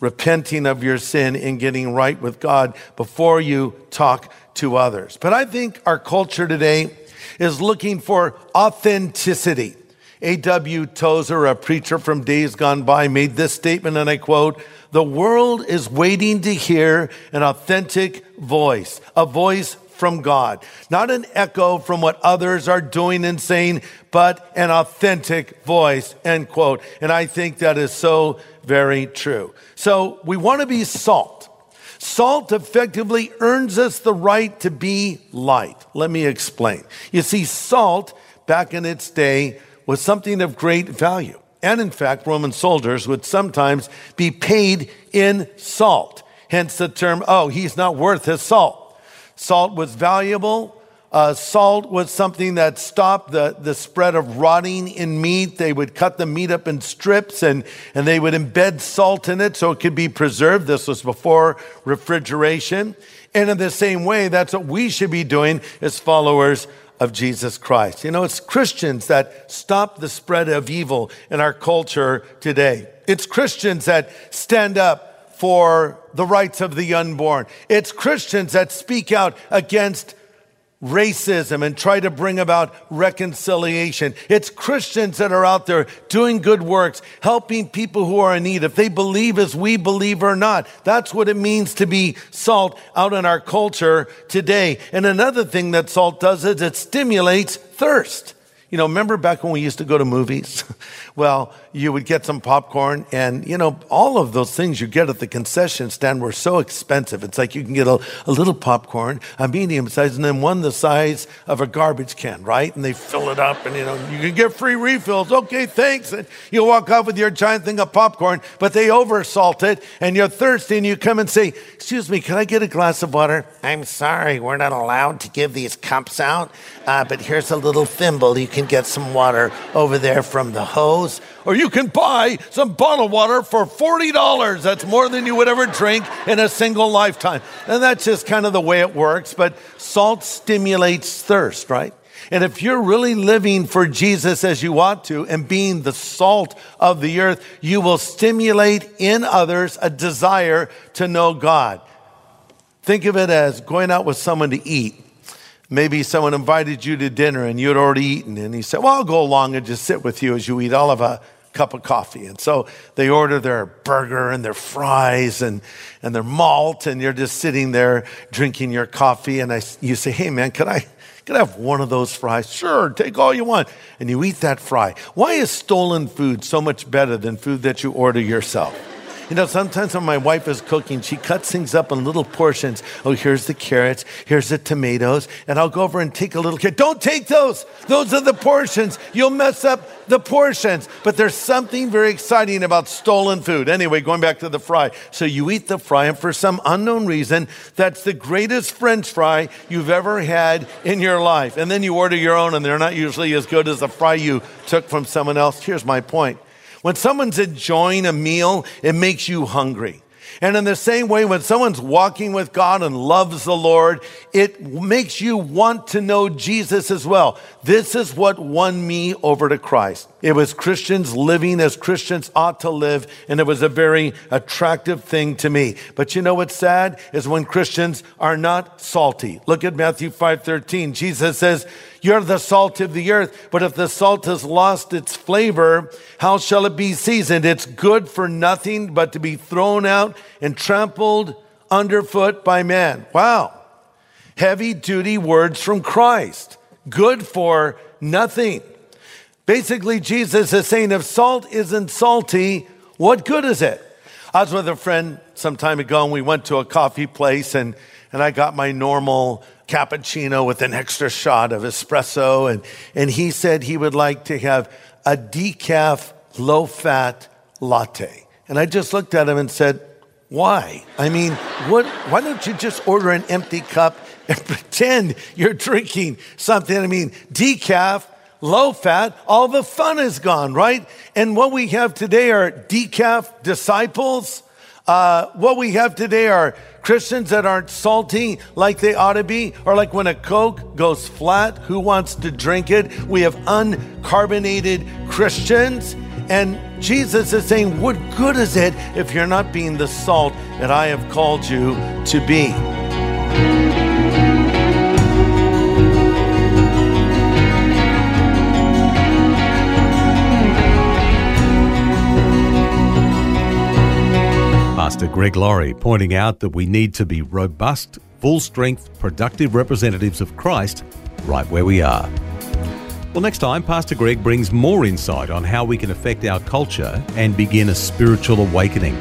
repenting 0.00 0.66
of 0.66 0.84
your 0.84 0.98
sin 0.98 1.36
and 1.36 1.58
getting 1.58 1.94
right 1.94 2.20
with 2.20 2.38
God 2.38 2.76
before 2.96 3.40
you 3.40 3.74
talk 3.90 4.32
to 4.54 4.76
others. 4.76 5.16
But 5.20 5.32
I 5.32 5.44
think 5.44 5.80
our 5.86 5.98
culture 5.98 6.46
today 6.46 6.90
is 7.38 7.60
looking 7.60 8.00
for 8.00 8.36
authenticity. 8.54 9.76
A.W. 10.22 10.86
Tozer, 10.86 11.46
a 11.46 11.54
preacher 11.54 11.98
from 11.98 12.24
days 12.24 12.54
gone 12.54 12.82
by, 12.82 13.08
made 13.08 13.36
this 13.36 13.54
statement, 13.54 13.96
and 13.96 14.10
I 14.10 14.16
quote, 14.16 14.60
the 14.90 15.02
world 15.02 15.64
is 15.66 15.90
waiting 15.90 16.40
to 16.42 16.54
hear 16.54 17.10
an 17.32 17.42
authentic 17.42 18.24
voice, 18.36 19.00
a 19.16 19.26
voice 19.26 19.74
from 19.98 20.22
God, 20.22 20.64
not 20.90 21.10
an 21.10 21.26
echo 21.34 21.78
from 21.78 22.00
what 22.00 22.20
others 22.22 22.68
are 22.68 22.80
doing 22.80 23.24
and 23.24 23.40
saying, 23.40 23.82
but 24.10 24.50
an 24.56 24.70
authentic 24.70 25.62
voice, 25.64 26.14
end 26.24 26.48
quote. 26.48 26.80
And 27.00 27.12
I 27.12 27.26
think 27.26 27.58
that 27.58 27.76
is 27.76 27.92
so 27.92 28.38
very 28.64 29.06
true. 29.06 29.54
So 29.74 30.20
we 30.24 30.36
want 30.36 30.60
to 30.60 30.66
be 30.66 30.84
salt. 30.84 31.48
Salt 31.98 32.52
effectively 32.52 33.32
earns 33.40 33.76
us 33.76 33.98
the 33.98 34.14
right 34.14 34.58
to 34.60 34.70
be 34.70 35.20
light. 35.32 35.84
Let 35.94 36.10
me 36.10 36.26
explain. 36.26 36.84
You 37.10 37.22
see, 37.22 37.44
salt 37.44 38.16
back 38.46 38.72
in 38.72 38.86
its 38.86 39.10
day 39.10 39.60
was 39.88 40.02
something 40.02 40.42
of 40.42 40.54
great 40.54 40.86
value. 40.86 41.40
And 41.62 41.80
in 41.80 41.90
fact, 41.90 42.26
Roman 42.26 42.52
soldiers 42.52 43.08
would 43.08 43.24
sometimes 43.24 43.88
be 44.16 44.30
paid 44.30 44.90
in 45.14 45.48
salt. 45.56 46.22
Hence 46.50 46.76
the 46.76 46.90
term, 46.90 47.24
oh, 47.26 47.48
he's 47.48 47.74
not 47.74 47.96
worth 47.96 48.26
his 48.26 48.42
salt. 48.42 49.00
Salt 49.34 49.74
was 49.74 49.94
valuable. 49.94 50.78
Uh, 51.10 51.32
salt 51.32 51.90
was 51.90 52.10
something 52.10 52.56
that 52.56 52.78
stopped 52.78 53.30
the, 53.30 53.56
the 53.58 53.74
spread 53.74 54.14
of 54.14 54.36
rotting 54.36 54.88
in 54.88 55.22
meat. 55.22 55.56
They 55.56 55.72
would 55.72 55.94
cut 55.94 56.18
the 56.18 56.26
meat 56.26 56.50
up 56.50 56.68
in 56.68 56.82
strips 56.82 57.42
and, 57.42 57.64
and 57.94 58.06
they 58.06 58.20
would 58.20 58.34
embed 58.34 58.82
salt 58.82 59.26
in 59.26 59.40
it 59.40 59.56
so 59.56 59.70
it 59.70 59.80
could 59.80 59.94
be 59.94 60.10
preserved. 60.10 60.66
This 60.66 60.86
was 60.86 61.00
before 61.00 61.56
refrigeration. 61.86 62.94
And 63.34 63.48
in 63.48 63.56
the 63.56 63.70
same 63.70 64.04
way, 64.04 64.28
that's 64.28 64.52
what 64.52 64.66
we 64.66 64.90
should 64.90 65.10
be 65.10 65.24
doing 65.24 65.62
as 65.80 65.98
followers 65.98 66.66
of 67.00 67.12
Jesus 67.12 67.58
Christ. 67.58 68.04
You 68.04 68.10
know, 68.10 68.24
it's 68.24 68.40
Christians 68.40 69.06
that 69.06 69.50
stop 69.50 69.98
the 69.98 70.08
spread 70.08 70.48
of 70.48 70.68
evil 70.68 71.10
in 71.30 71.40
our 71.40 71.52
culture 71.52 72.24
today. 72.40 72.88
It's 73.06 73.26
Christians 73.26 73.84
that 73.84 74.10
stand 74.34 74.76
up 74.76 75.34
for 75.36 76.00
the 76.14 76.26
rights 76.26 76.60
of 76.60 76.74
the 76.74 76.94
unborn. 76.94 77.46
It's 77.68 77.92
Christians 77.92 78.52
that 78.52 78.72
speak 78.72 79.12
out 79.12 79.36
against 79.50 80.14
racism 80.82 81.64
and 81.64 81.76
try 81.76 81.98
to 81.98 82.10
bring 82.10 82.38
about 82.38 82.74
reconciliation. 82.88 84.14
It's 84.28 84.48
Christians 84.48 85.18
that 85.18 85.32
are 85.32 85.44
out 85.44 85.66
there 85.66 85.88
doing 86.08 86.38
good 86.38 86.62
works, 86.62 87.02
helping 87.20 87.68
people 87.68 88.04
who 88.04 88.18
are 88.20 88.36
in 88.36 88.44
need, 88.44 88.62
if 88.62 88.76
they 88.76 88.88
believe 88.88 89.38
as 89.38 89.56
we 89.56 89.76
believe 89.76 90.22
or 90.22 90.36
not. 90.36 90.68
That's 90.84 91.12
what 91.12 91.28
it 91.28 91.36
means 91.36 91.74
to 91.74 91.86
be 91.86 92.16
salt 92.30 92.78
out 92.94 93.12
in 93.12 93.26
our 93.26 93.40
culture 93.40 94.06
today. 94.28 94.78
And 94.92 95.04
another 95.04 95.44
thing 95.44 95.72
that 95.72 95.90
salt 95.90 96.20
does 96.20 96.44
is 96.44 96.60
it 96.62 96.76
stimulates 96.76 97.56
thirst. 97.56 98.34
You 98.70 98.76
know, 98.76 98.86
remember 98.86 99.16
back 99.16 99.42
when 99.42 99.52
we 99.52 99.60
used 99.60 99.78
to 99.78 99.84
go 99.84 99.96
to 99.96 100.04
movies? 100.04 100.62
well, 101.16 101.54
you 101.72 101.92
would 101.92 102.04
get 102.04 102.24
some 102.24 102.40
popcorn, 102.40 103.06
and, 103.12 103.46
you 103.46 103.58
know, 103.58 103.78
all 103.90 104.18
of 104.18 104.32
those 104.32 104.54
things 104.54 104.80
you 104.80 104.86
get 104.86 105.08
at 105.08 105.18
the 105.18 105.26
concession 105.26 105.90
stand 105.90 106.20
were 106.20 106.32
so 106.32 106.58
expensive. 106.58 107.22
It's 107.22 107.38
like 107.38 107.54
you 107.54 107.62
can 107.62 107.74
get 107.74 107.86
a, 107.86 107.98
a 108.26 108.32
little 108.32 108.54
popcorn, 108.54 109.20
a 109.38 109.48
medium 109.48 109.88
size, 109.88 110.16
and 110.16 110.24
then 110.24 110.40
one 110.40 110.60
the 110.60 110.72
size 110.72 111.26
of 111.46 111.60
a 111.60 111.66
garbage 111.66 112.16
can, 112.16 112.42
right? 112.42 112.74
And 112.74 112.84
they 112.84 112.92
fill 112.92 113.30
it 113.30 113.38
up, 113.38 113.66
and, 113.66 113.76
you 113.76 113.84
know, 113.84 113.94
you 114.10 114.18
can 114.18 114.34
get 114.34 114.52
free 114.52 114.74
refills. 114.74 115.30
Okay, 115.30 115.66
thanks. 115.66 116.12
And 116.12 116.26
you 116.50 116.64
walk 116.64 116.90
off 116.90 117.06
with 117.06 117.18
your 117.18 117.30
giant 117.30 117.64
thing 117.64 117.80
of 117.80 117.92
popcorn, 117.92 118.40
but 118.58 118.72
they 118.72 118.88
oversalt 118.88 119.62
it, 119.62 119.82
and 120.00 120.16
you're 120.16 120.28
thirsty, 120.28 120.76
and 120.76 120.86
you 120.86 120.96
come 120.96 121.18
and 121.18 121.28
say, 121.28 121.52
Excuse 121.74 122.10
me, 122.10 122.20
can 122.20 122.36
I 122.36 122.44
get 122.44 122.62
a 122.62 122.68
glass 122.68 123.02
of 123.02 123.14
water? 123.14 123.46
I'm 123.62 123.84
sorry, 123.84 124.40
we're 124.40 124.56
not 124.56 124.72
allowed 124.72 125.20
to 125.20 125.30
give 125.30 125.54
these 125.54 125.76
cups 125.76 126.20
out, 126.20 126.52
uh, 126.86 127.04
but 127.04 127.20
here's 127.20 127.50
a 127.50 127.56
little 127.56 127.84
thimble. 127.86 128.36
You 128.36 128.46
can 128.46 128.66
get 128.66 128.84
some 128.86 129.14
water 129.14 129.52
over 129.74 129.96
there 129.98 130.22
from 130.22 130.52
the 130.52 130.64
hose, 130.64 131.20
or 131.48 131.56
you 131.56 131.70
can 131.70 131.86
buy 131.86 132.36
some 132.50 132.74
bottled 132.74 133.10
water 133.10 133.42
for 133.42 133.64
$40. 133.64 134.60
That's 134.60 134.84
more 134.84 135.08
than 135.08 135.24
you 135.24 135.34
would 135.36 135.48
ever 135.48 135.64
drink 135.64 136.04
in 136.26 136.38
a 136.38 136.46
single 136.46 136.90
lifetime. 136.90 137.40
And 137.66 137.82
that's 137.82 138.04
just 138.04 138.26
kind 138.26 138.44
of 138.44 138.52
the 138.52 138.60
way 138.60 138.80
it 138.80 138.94
works. 138.94 139.32
But 139.32 139.56
salt 139.78 140.24
stimulates 140.24 141.22
thirst, 141.22 141.70
right? 141.70 141.94
And 142.30 142.44
if 142.44 142.62
you're 142.62 142.82
really 142.82 143.14
living 143.14 143.64
for 143.64 143.86
Jesus 143.86 144.44
as 144.44 144.62
you 144.62 144.78
ought 144.78 145.04
to 145.04 145.26
and 145.26 145.48
being 145.48 145.80
the 145.80 145.94
salt 145.94 146.54
of 146.78 147.00
the 147.00 147.18
earth, 147.20 147.42
you 147.62 147.80
will 147.80 147.96
stimulate 147.96 148.86
in 148.98 149.24
others 149.24 149.78
a 149.80 149.88
desire 149.88 150.68
to 150.94 151.08
know 151.08 151.32
God. 151.32 151.80
Think 152.82 153.06
of 153.06 153.16
it 153.16 153.30
as 153.30 153.62
going 153.62 153.90
out 153.90 154.04
with 154.04 154.18
someone 154.18 154.50
to 154.50 154.68
eat. 154.68 155.02
Maybe 155.70 156.02
someone 156.02 156.34
invited 156.34 156.84
you 156.84 156.98
to 156.98 157.08
dinner 157.08 157.46
and 157.46 157.58
you 157.58 157.68
had 157.68 157.78
already 157.78 158.04
eaten, 158.04 158.36
and 158.36 158.54
he 158.54 158.60
said, 158.60 158.80
Well, 158.80 158.92
I'll 158.92 159.04
go 159.04 159.22
along 159.22 159.56
and 159.56 159.64
just 159.64 159.84
sit 159.84 160.04
with 160.04 160.22
you 160.22 160.34
as 160.34 160.46
you 160.46 160.60
eat 160.60 160.74
all 160.74 160.90
of 160.90 161.00
a 161.00 161.22
cup 161.58 161.74
of 161.74 161.82
coffee. 161.82 162.26
And 162.26 162.40
so 162.40 162.68
they 162.94 163.10
order 163.10 163.40
their 163.40 163.66
burger 163.66 164.30
and 164.30 164.44
their 164.44 164.54
fries 164.54 165.42
and, 165.42 165.60
and 166.02 166.14
their 166.14 166.22
malt, 166.22 166.86
and 166.86 167.02
you're 167.02 167.12
just 167.12 167.38
sitting 167.38 167.72
there 167.72 168.04
drinking 168.30 168.70
your 168.70 168.86
coffee. 168.86 169.40
And 169.40 169.52
I, 169.52 169.60
you 169.80 169.96
say, 169.96 170.12
Hey, 170.12 170.30
man, 170.30 170.52
could 170.52 170.68
I, 170.68 170.86
could 171.26 171.34
I 171.34 171.40
have 171.40 171.56
one 171.56 171.80
of 171.80 171.90
those 171.90 172.14
fries? 172.14 172.48
Sure, 172.50 172.90
take 172.90 173.18
all 173.18 173.34
you 173.34 173.42
want. 173.42 173.68
And 173.98 174.08
you 174.08 174.22
eat 174.22 174.36
that 174.36 174.60
fry. 174.60 174.94
Why 175.14 175.32
is 175.32 175.50
stolen 175.50 176.06
food 176.06 176.44
so 176.44 176.60
much 176.60 176.88
better 176.88 177.16
than 177.16 177.36
food 177.36 177.62
that 177.62 177.82
you 177.82 177.90
order 177.90 178.20
yourself? 178.20 178.78
You 179.28 179.36
know, 179.36 179.44
sometimes 179.44 179.94
when 179.94 180.04
my 180.04 180.16
wife 180.16 180.48
is 180.48 180.62
cooking, 180.62 181.02
she 181.02 181.18
cuts 181.18 181.52
things 181.52 181.74
up 181.74 181.92
in 181.92 182.02
little 182.02 182.24
portions. 182.24 182.82
Oh, 183.04 183.12
here's 183.12 183.46
the 183.46 183.52
carrots, 183.52 184.06
here's 184.24 184.48
the 184.48 184.56
tomatoes, 184.56 185.28
and 185.46 185.58
I'll 185.58 185.68
go 185.68 185.82
over 185.82 186.00
and 186.00 186.14
take 186.14 186.34
a 186.34 186.40
little 186.40 186.58
carrot. 186.58 186.78
Don't 186.78 187.00
take 187.00 187.26
those. 187.26 187.66
Those 187.88 188.14
are 188.14 188.22
the 188.22 188.32
portions. 188.32 188.98
You'll 189.12 189.28
mess 189.28 189.66
up 189.66 190.06
the 190.06 190.18
portions. 190.18 190.88
But 191.04 191.18
there's 191.18 191.34
something 191.34 191.90
very 191.90 192.10
exciting 192.10 192.62
about 192.62 192.88
stolen 192.88 193.42
food. 193.42 193.68
Anyway, 193.68 194.00
going 194.00 194.22
back 194.22 194.38
to 194.38 194.48
the 194.48 194.58
fry. 194.58 194.92
So 195.10 195.26
you 195.26 195.50
eat 195.50 195.68
the 195.68 195.78
fry, 195.78 196.06
and 196.06 196.18
for 196.18 196.32
some 196.32 196.62
unknown 196.64 197.04
reason, 197.04 197.48
that's 197.76 198.04
the 198.04 198.14
greatest 198.14 198.72
French 198.72 199.10
fry 199.10 199.50
you've 199.68 199.90
ever 199.90 200.22
had 200.22 200.66
in 200.84 201.00
your 201.00 201.20
life. 201.20 201.58
And 201.58 201.70
then 201.70 201.82
you 201.82 201.94
order 201.94 202.16
your 202.16 202.34
own, 202.34 202.54
and 202.54 202.64
they're 202.64 202.78
not 202.78 202.96
usually 202.96 203.34
as 203.34 203.44
good 203.44 203.68
as 203.68 203.80
the 203.80 203.88
fry 203.88 204.14
you 204.14 204.40
took 204.66 204.88
from 204.88 205.04
someone 205.04 205.36
else. 205.36 205.62
Here's 205.62 205.84
my 205.84 206.00
point. 206.00 206.38
When 206.82 206.94
someone's 206.94 207.38
enjoying 207.38 208.06
a 208.06 208.12
meal, 208.12 208.64
it 208.82 208.94
makes 208.94 209.28
you 209.28 209.46
hungry. 209.46 210.02
And 210.40 210.56
in 210.56 210.64
the 210.64 210.76
same 210.76 211.08
way, 211.08 211.24
when 211.24 211.40
someone's 211.40 211.80
walking 211.80 212.32
with 212.32 212.52
God 212.52 212.82
and 212.82 212.96
loves 212.96 213.44
the 213.44 213.56
Lord, 213.56 214.02
it 214.32 214.62
makes 214.62 215.20
you 215.20 215.36
want 215.36 215.88
to 215.88 216.00
know 216.00 216.28
Jesus 216.28 216.90
as 216.90 217.06
well. 217.06 217.38
This 217.64 217.94
is 217.94 218.14
what 218.14 218.38
won 218.38 218.86
me 218.86 219.14
over 219.22 219.48
to 219.48 219.58
Christ. 219.58 220.08
It 220.20 220.32
was 220.32 220.52
Christians 220.52 221.14
living 221.14 221.60
as 221.60 221.76
Christians 221.76 222.28
ought 222.34 222.60
to 222.60 222.70
live, 222.70 223.06
and 223.28 223.38
it 223.38 223.46
was 223.46 223.62
a 223.62 223.68
very 223.68 224.14
attractive 224.32 225.04
thing 225.04 225.36
to 225.36 225.48
me. 225.48 225.76
But 225.94 226.16
you 226.16 226.22
know 226.22 226.34
what's 226.34 226.56
sad 226.56 226.98
is 227.12 227.28
when 227.28 227.44
Christians 227.44 228.02
are 228.18 228.36
not 228.36 228.80
salty. 228.80 229.40
Look 229.46 229.62
at 229.62 229.76
Matthew 229.76 230.10
5:13. 230.10 230.92
Jesus 230.92 231.38
says, 231.38 231.66
"You're 232.02 232.20
the 232.20 232.38
salt 232.38 232.80
of 232.80 232.94
the 232.94 233.12
earth, 233.12 233.48
but 233.52 233.62
if 233.62 233.74
the 233.74 233.88
salt 233.88 234.24
has 234.24 234.42
lost 234.42 234.92
its 234.92 235.14
flavor, 235.14 235.88
how 236.18 236.38
shall 236.38 236.66
it 236.66 236.74
be 236.74 236.94
seasoned? 236.94 237.44
It's 237.44 237.64
good 237.64 238.08
for 238.08 238.28
nothing 238.28 238.94
but 238.94 239.12
to 239.12 239.20
be 239.20 239.36
thrown 239.36 239.86
out 239.86 240.16
and 240.42 240.56
trampled 240.56 241.36
underfoot 241.70 242.44
by 242.44 242.64
man." 242.64 243.06
Wow. 243.12 243.52
Heavy 244.36 244.74
duty 244.74 245.16
words 245.16 245.62
from 245.62 245.80
Christ. 245.80 246.56
Good 246.88 247.24
for 247.24 247.76
nothing. 248.00 248.62
Basically, 249.48 249.98
Jesus 249.98 250.52
is 250.52 250.66
saying 250.66 250.92
if 250.92 251.04
salt 251.04 251.50
isn't 251.50 251.90
salty, 251.90 252.68
what 252.98 253.24
good 253.24 253.46
is 253.46 253.62
it? 253.62 253.80
I 254.34 254.42
was 254.42 254.52
with 254.52 254.68
a 254.68 254.76
friend 254.76 255.20
some 255.32 255.56
time 255.56 255.80
ago 255.80 256.04
and 256.04 256.12
we 256.12 256.20
went 256.20 256.44
to 256.46 256.58
a 256.58 256.66
coffee 256.66 257.06
place 257.06 257.54
and, 257.54 257.74
and 258.12 258.22
I 258.22 258.30
got 258.30 258.54
my 258.54 258.72
normal 258.72 259.42
cappuccino 259.66 260.44
with 260.44 260.60
an 260.60 260.74
extra 260.74 261.08
shot 261.08 261.54
of 261.54 261.62
espresso. 261.62 262.52
And, 262.52 262.62
and 262.94 263.08
he 263.08 263.30
said 263.30 263.62
he 263.62 263.78
would 263.78 263.94
like 263.94 264.26
to 264.26 264.38
have 264.38 264.70
a 265.06 265.16
decaf 265.16 266.12
low 266.38 266.66
fat 266.66 267.26
latte. 267.58 268.26
And 268.48 268.58
I 268.58 268.66
just 268.66 268.92
looked 268.92 269.14
at 269.14 269.30
him 269.30 269.38
and 269.38 269.50
said, 269.50 269.80
why? 270.28 270.84
I 270.98 271.08
mean, 271.08 271.32
what, 271.70 271.86
why 272.10 272.20
don't 272.20 272.46
you 272.46 272.52
just 272.52 272.86
order 272.86 273.12
an 273.12 273.24
empty 273.30 273.62
cup 273.62 273.96
and 274.28 274.36
pretend 274.44 275.14
you're 275.36 275.54
drinking 275.54 276.18
something? 276.36 276.76
I 276.76 276.86
mean, 276.86 277.12
decaf, 277.32 278.04
low 278.40 278.72
fat, 278.72 279.16
all 279.26 279.48
the 279.48 279.62
fun 279.62 279.98
is 279.98 280.18
gone, 280.18 280.54
right? 280.54 280.88
And 281.14 281.36
what 281.36 281.52
we 281.52 281.68
have 281.68 281.94
today 281.94 282.30
are 282.30 282.50
decaf 282.50 283.42
disciples. 283.42 284.42
Uh, 284.86 285.26
what 285.34 285.56
we 285.56 285.72
have 285.72 285.94
today 285.94 286.28
are 286.28 286.54
Christians 286.82 287.30
that 287.30 287.44
aren't 287.44 287.68
salty 287.68 288.38
like 288.54 288.78
they 288.78 288.94
ought 288.94 289.14
to 289.14 289.24
be, 289.24 289.52
or 289.66 289.76
like 289.76 289.92
when 289.92 290.06
a 290.06 290.14
Coke 290.14 290.76
goes 290.76 291.06
flat, 291.06 291.58
who 291.58 291.78
wants 291.80 292.14
to 292.16 292.30
drink 292.30 292.70
it? 292.70 293.02
We 293.04 293.20
have 293.22 293.34
uncarbonated 293.46 295.10
Christians. 295.10 295.94
And 296.30 296.58
Jesus 296.82 297.32
is 297.32 297.44
saying, 297.44 297.80
What 297.80 297.96
good 298.16 298.36
is 298.36 298.56
it 298.56 298.74
if 298.96 299.12
you're 299.12 299.26
not 299.26 299.52
being 299.52 299.76
the 299.76 299.88
salt 299.88 300.32
that 300.58 300.70
I 300.70 300.86
have 300.86 301.10
called 301.10 301.46
you 301.46 301.74
to 302.06 302.24
be? 302.26 302.77
Pastor 314.98 315.14
Greg 315.14 315.36
Laurie 315.36 315.74
pointing 315.74 316.14
out 316.14 316.40
that 316.40 316.48
we 316.48 316.66
need 316.66 316.92
to 316.94 317.06
be 317.06 317.22
robust, 317.22 318.00
full 318.20 318.40
strength, 318.40 318.98
productive 318.98 319.54
representatives 319.54 320.20
of 320.20 320.36
Christ 320.36 320.82
right 321.24 321.48
where 321.52 321.64
we 321.64 321.80
are. 321.80 322.10
Well, 323.12 323.20
next 323.20 323.38
time, 323.38 323.62
Pastor 323.62 323.94
Greg 323.94 324.24
brings 324.24 324.50
more 324.50 324.84
insight 324.84 325.30
on 325.30 325.44
how 325.44 325.62
we 325.62 325.76
can 325.76 325.92
affect 325.92 326.24
our 326.24 326.40
culture 326.40 327.00
and 327.10 327.36
begin 327.36 327.68
a 327.68 327.76
spiritual 327.76 328.40
awakening. 328.40 329.00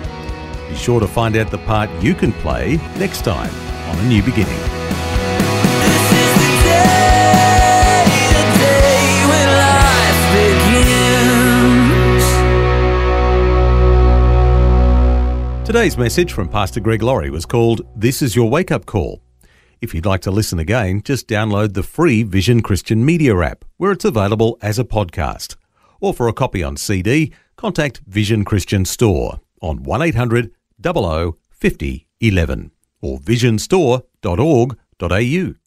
Be 0.69 0.75
sure 0.75 0.99
to 0.99 1.07
find 1.07 1.35
out 1.35 1.49
the 1.49 1.57
part 1.57 1.89
you 1.99 2.13
can 2.13 2.31
play 2.31 2.77
next 2.99 3.25
time 3.25 3.49
on 3.89 3.97
A 3.97 4.07
New 4.07 4.21
Beginning. 4.21 4.76
Today's 15.77 15.93
message 15.95 16.33
from 16.33 16.49
Pastor 16.49 16.79
Greg 16.79 17.03
Laurie 17.03 17.29
was 17.29 17.45
called 17.45 17.83
This 17.95 18.23
is 18.23 18.35
Your 18.35 18.49
Wake 18.49 18.71
Up 18.71 18.87
Call. 18.87 19.21
If 19.79 19.93
you'd 19.93 20.07
like 20.07 20.21
to 20.21 20.31
listen 20.31 20.57
again, 20.57 21.03
just 21.03 21.27
download 21.27 21.75
the 21.75 21.83
free 21.83 22.23
Vision 22.23 22.63
Christian 22.63 23.05
Media 23.05 23.37
app, 23.37 23.63
where 23.77 23.91
it's 23.91 24.03
available 24.03 24.57
as 24.59 24.79
a 24.79 24.83
podcast. 24.83 25.55
Or 26.01 26.15
for 26.15 26.27
a 26.27 26.33
copy 26.33 26.63
on 26.63 26.77
CD, 26.77 27.31
contact 27.57 28.01
Vision 28.07 28.43
Christian 28.43 28.85
Store 28.85 29.39
on 29.61 29.83
1800 29.83 30.51
00 30.81 31.37
50 31.51 32.07
11 32.21 32.71
or 33.03 33.19
visionstore.org.au. 33.19 35.66